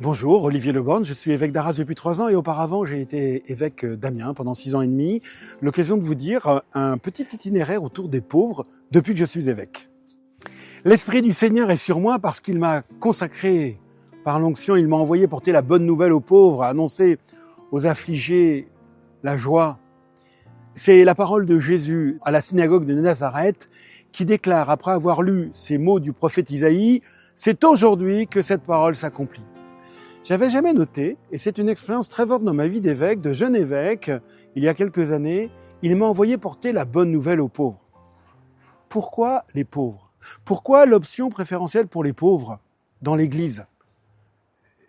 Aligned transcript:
Bonjour, 0.00 0.42
Olivier 0.42 0.72
Leborne, 0.72 1.04
je 1.04 1.14
suis 1.14 1.30
évêque 1.30 1.52
d'Arras 1.52 1.74
depuis 1.74 1.94
trois 1.94 2.20
ans 2.20 2.28
et 2.28 2.34
auparavant 2.34 2.84
j'ai 2.84 3.00
été 3.00 3.44
évêque 3.46 3.86
d'Amiens 3.86 4.34
pendant 4.34 4.52
six 4.52 4.74
ans 4.74 4.80
et 4.80 4.88
demi. 4.88 5.22
L'occasion 5.62 5.96
de 5.96 6.02
vous 6.02 6.16
dire 6.16 6.62
un 6.74 6.98
petit 6.98 7.24
itinéraire 7.32 7.84
autour 7.84 8.08
des 8.08 8.20
pauvres 8.20 8.64
depuis 8.90 9.12
que 9.12 9.20
je 9.20 9.24
suis 9.24 9.48
évêque. 9.48 9.88
L'Esprit 10.84 11.22
du 11.22 11.32
Seigneur 11.32 11.70
est 11.70 11.76
sur 11.76 12.00
moi 12.00 12.18
parce 12.18 12.40
qu'il 12.40 12.58
m'a 12.58 12.82
consacré 12.98 13.78
par 14.24 14.40
l'onction, 14.40 14.74
il 14.74 14.88
m'a 14.88 14.96
envoyé 14.96 15.28
porter 15.28 15.52
la 15.52 15.62
bonne 15.62 15.86
nouvelle 15.86 16.12
aux 16.12 16.20
pauvres, 16.20 16.64
annoncer 16.64 17.18
aux 17.70 17.86
affligés 17.86 18.66
la 19.22 19.36
joie. 19.36 19.78
C'est 20.74 21.04
la 21.04 21.14
parole 21.14 21.46
de 21.46 21.60
Jésus 21.60 22.18
à 22.24 22.32
la 22.32 22.40
synagogue 22.40 22.84
de 22.84 22.94
Nazareth 22.94 23.70
qui 24.10 24.24
déclare, 24.24 24.70
après 24.70 24.90
avoir 24.90 25.22
lu 25.22 25.50
ces 25.52 25.78
mots 25.78 26.00
du 26.00 26.12
prophète 26.12 26.50
Isaïe, 26.50 27.00
c'est 27.36 27.62
aujourd'hui 27.62 28.26
que 28.26 28.42
cette 28.42 28.62
parole 28.62 28.96
s'accomplit. 28.96 29.44
J'avais 30.24 30.48
jamais 30.48 30.72
noté, 30.72 31.18
et 31.32 31.36
c'est 31.36 31.58
une 31.58 31.68
expérience 31.68 32.08
très 32.08 32.26
forte 32.26 32.42
dans 32.42 32.54
ma 32.54 32.66
vie 32.66 32.80
d'évêque, 32.80 33.20
de 33.20 33.34
jeune 33.34 33.54
évêque, 33.54 34.10
il 34.56 34.62
y 34.62 34.68
a 34.68 34.72
quelques 34.72 35.12
années, 35.12 35.50
il 35.82 35.94
m'a 35.96 36.06
envoyé 36.06 36.38
porter 36.38 36.72
la 36.72 36.86
bonne 36.86 37.10
nouvelle 37.10 37.42
aux 37.42 37.48
pauvres. 37.48 37.82
Pourquoi 38.88 39.44
les 39.54 39.64
pauvres? 39.64 40.10
Pourquoi 40.46 40.86
l'option 40.86 41.28
préférentielle 41.28 41.88
pour 41.88 42.02
les 42.02 42.14
pauvres 42.14 42.58
dans 43.02 43.16
l'Église? 43.16 43.66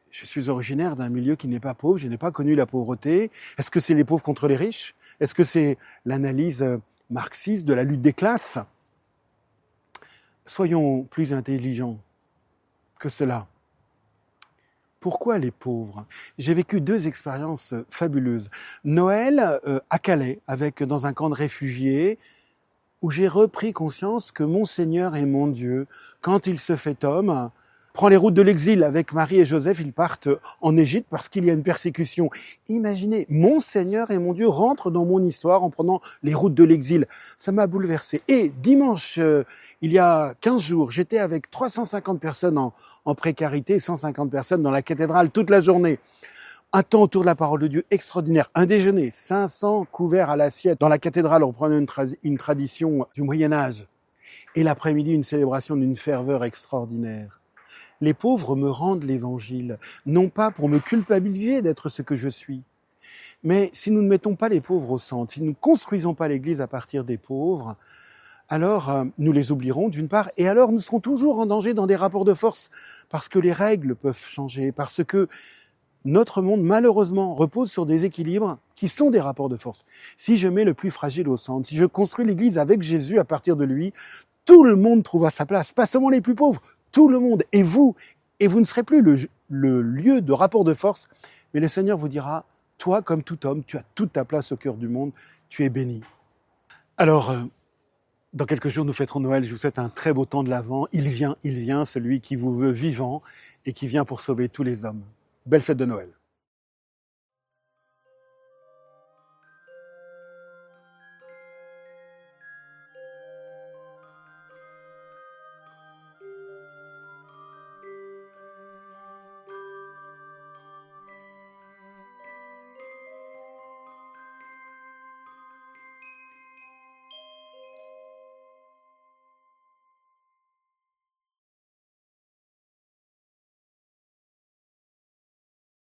Je 0.10 0.26
suis 0.26 0.48
originaire 0.48 0.96
d'un 0.96 1.10
milieu 1.10 1.36
qui 1.36 1.50
n'est 1.50 1.60
pas 1.60 1.74
pauvre, 1.74 1.98
je 1.98 2.08
n'ai 2.08 2.18
pas 2.18 2.32
connu 2.32 2.56
la 2.56 2.66
pauvreté. 2.66 3.30
Est-ce 3.58 3.70
que 3.70 3.82
c'est 3.82 3.94
les 3.94 4.06
pauvres 4.06 4.24
contre 4.24 4.48
les 4.48 4.56
riches? 4.56 4.96
Est-ce 5.20 5.36
que 5.36 5.44
c'est 5.44 5.78
l'analyse 6.06 6.66
marxiste 7.10 7.68
de 7.68 7.74
la 7.74 7.84
lutte 7.84 8.00
des 8.00 8.14
classes? 8.14 8.58
Soyons 10.46 11.04
plus 11.04 11.34
intelligents 11.34 12.00
que 12.98 13.10
cela. 13.10 13.50
Pourquoi 15.06 15.38
les 15.38 15.52
pauvres? 15.52 16.08
J'ai 16.40 16.56
vécu 16.56 16.82
deux 16.82 17.06
expériences 17.06 17.76
fabuleuses. 17.92 18.50
Noël 18.84 19.60
euh, 19.68 19.80
à 19.92 20.00
Calais, 20.00 20.40
avec 20.48 20.82
dans 20.82 21.06
un 21.06 21.14
camp 21.14 21.30
de 21.30 21.36
réfugiés, 21.36 22.18
où 23.04 23.12
j'ai 23.12 23.28
repris 23.28 23.72
conscience 23.72 24.32
que 24.32 24.42
mon 24.42 24.66
Seigneur 24.66 25.16
est 25.16 25.28
mon 25.28 25.46
Dieu. 25.46 25.86
Quand 26.22 26.48
il 26.48 26.58
se 26.58 26.76
fait 26.76 27.04
homme, 27.04 27.52
prend 27.96 28.10
les 28.10 28.18
routes 28.18 28.34
de 28.34 28.42
l'exil 28.42 28.84
avec 28.84 29.14
Marie 29.14 29.40
et 29.40 29.46
Joseph, 29.46 29.80
ils 29.80 29.94
partent 29.94 30.28
en 30.62 30.76
Égypte 30.76 31.08
parce 31.10 31.30
qu'il 31.30 31.46
y 31.46 31.50
a 31.50 31.54
une 31.54 31.64
persécution. 31.64 32.30
Imaginez, 32.68 33.26
mon 33.30 33.62
Seigneur 33.62 34.12
et 34.12 34.18
mon 34.18 34.34
Dieu 34.34 34.50
rentrent 34.50 34.92
dans 34.92 35.06
mon 35.06 35.24
histoire 35.24 35.64
en 35.64 35.70
prenant 35.70 36.02
les 36.22 36.34
routes 36.34 36.54
de 36.54 36.66
l'exil. 36.66 37.08
Ça 37.38 37.54
m'a 37.54 37.68
bouleversé. 37.68 38.22
Et 38.28 38.50
dimanche, 38.62 39.18
euh, 39.18 39.46
il 39.82 39.94
y 39.94 39.98
a 39.98 40.36
15 40.42 40.62
jours, 40.62 40.92
j'étais 40.92 41.20
avec 41.20 41.50
350 41.50 42.20
personnes 42.20 42.58
en, 42.58 43.16
précarité, 43.16 43.80
150 43.80 44.30
personnes 44.30 44.62
dans 44.62 44.72
la 44.72 44.82
cathédrale 44.82 45.32
toute 45.32 45.50
la 45.50 45.62
journée. 45.62 46.00
Un 46.74 46.84
temps 46.84 47.04
autour 47.04 47.22
de 47.22 47.28
la 47.28 47.36
parole 47.36 47.62
de 47.62 47.68
Dieu 47.68 47.86
extraordinaire. 47.92 48.52
Un 48.56 48.66
déjeuner, 48.66 49.10
500 49.14 49.88
couverts 49.90 50.30
à 50.30 50.36
l'assiette 50.36 50.82
dans 50.82 50.90
la 50.90 50.98
cathédrale, 50.98 51.46
on 51.46 51.54
prenait 51.54 51.78
une, 51.78 51.88
une 52.24 52.38
tradition 52.38 53.08
du 53.16 53.22
Moyen 53.22 53.54
Âge. 53.54 53.88
Et 54.56 54.64
l'après-midi, 54.64 55.14
une 55.14 55.24
célébration 55.24 55.78
d'une 55.78 55.96
ferveur 55.96 56.44
extraordinaire 56.44 57.40
les 58.02 58.14
pauvres 58.14 58.56
me 58.56 58.70
rendent 58.70 59.04
l'évangile, 59.04 59.78
non 60.06 60.30
pas 60.30 60.52
pour 60.52 60.70
me 60.70 60.80
culpabiliser 60.80 61.62
d'être 61.62 61.90
ce 61.90 62.02
que 62.02 62.16
je 62.16 62.30
suis, 62.30 62.64
mais 63.44 63.70
si 63.74 63.92
nous 63.92 64.02
ne 64.02 64.08
mettons 64.08 64.36
pas 64.36 64.50
les 64.50 64.62
pauvres 64.62 64.92
au 64.92 64.98
centre, 64.98 65.34
si 65.34 65.42
nous 65.42 65.52
ne 65.52 65.56
construisons 65.60 66.14
pas 66.14 66.28
l'Église 66.28 66.62
à 66.62 66.68
partir 66.68 67.04
des 67.04 67.18
pauvres, 67.18 67.76
alors 68.50 68.90
euh, 68.90 69.06
nous 69.18 69.32
les 69.32 69.52
oublierons 69.52 69.90
d'une 69.90 70.08
part, 70.08 70.30
et 70.38 70.48
alors 70.48 70.72
nous 70.72 70.80
serons 70.80 71.00
toujours 71.00 71.40
en 71.40 71.46
danger 71.46 71.74
dans 71.74 71.88
des 71.88 71.96
rapports 71.96 72.26
de 72.26 72.34
force, 72.34 72.70
parce 73.10 73.30
que 73.30 73.40
les 73.40 73.54
règles 73.54 73.96
peuvent 73.96 74.20
changer, 74.20 74.72
parce 74.72 75.04
que 75.04 75.28
notre 76.06 76.44
monde, 76.44 76.62
malheureusement, 76.62 77.34
repose 77.34 77.72
sur 77.72 77.88
des 77.88 78.06
équilibres 78.06 78.60
qui 78.76 78.88
sont 78.88 79.10
des 79.10 79.20
rapports 79.20 79.50
de 79.50 79.58
force. 79.58 79.86
Si 80.18 80.38
je 80.38 80.48
mets 80.48 80.64
le 80.64 80.76
plus 80.76 80.92
fragile 80.92 81.28
au 81.28 81.38
centre, 81.38 81.68
si 81.68 81.76
je 81.76 81.86
construis 81.86 82.26
l'Église 82.26 82.60
avec 82.60 82.84
Jésus 82.84 83.18
à 83.18 83.24
partir 83.24 83.56
de 83.56 83.66
lui, 83.66 83.92
tout 84.46 84.64
le 84.64 84.76
monde 84.76 85.04
trouvera 85.04 85.32
sa 85.32 85.48
place, 85.48 85.74
pas 85.74 85.88
seulement 85.88 86.12
les 86.12 86.22
plus 86.22 86.36
pauvres, 86.36 86.62
tout 86.96 87.10
le 87.10 87.20
monde 87.20 87.44
et 87.52 87.62
vous, 87.62 87.94
et 88.40 88.48
vous 88.48 88.62
ne 88.62 88.66
serez 88.66 88.84
plus 88.84 89.02
le, 89.02 89.82
lieu 89.82 90.22
de 90.22 90.32
rapport 90.32 90.64
de 90.64 90.74
force, 90.74 91.10
mais 91.54 91.60
le 91.60 91.68
Seigneur 91.68 91.98
vous 91.98 92.08
dira, 92.08 92.46
toi 92.78 93.02
comme 93.02 93.22
tout 93.22 93.46
homme, 93.46 93.66
tu 93.66 93.76
as 93.76 93.84
toute 93.96 94.14
ta 94.14 94.24
place 94.24 94.54
au 94.54 94.56
cœur 94.56 94.76
du 94.76 94.88
monde, 94.88 95.12
tu 95.50 95.66
es 95.66 95.70
béni. 95.70 96.02
Alors, 96.96 97.32
euh, 97.32 97.44
dans 98.34 98.46
quelques 98.46 98.70
jours, 98.70 98.86
nous 98.86 98.94
fêterons 98.94 99.20
Noël. 99.20 99.44
Je 99.44 99.52
vous 99.52 99.58
souhaite 99.58 99.78
un 99.78 99.90
très 99.90 100.14
beau 100.14 100.24
temps 100.24 100.42
de 100.42 100.50
l'Avent. 100.50 100.88
Il 100.94 101.10
vient, 101.10 101.36
il 101.44 101.56
vient, 101.56 101.84
celui 101.84 102.22
qui 102.22 102.38
vous 102.38 102.56
veut 102.56 102.72
vivant 102.72 103.22
et 103.66 103.74
qui 103.74 103.88
vient 103.88 104.06
pour 104.06 104.22
sauver 104.22 104.48
tous 104.48 104.64
les 104.64 104.86
hommes. 104.86 105.02
Belle 105.46 105.62
fête 105.62 105.78
de 105.78 105.86
Noël. 105.86 106.15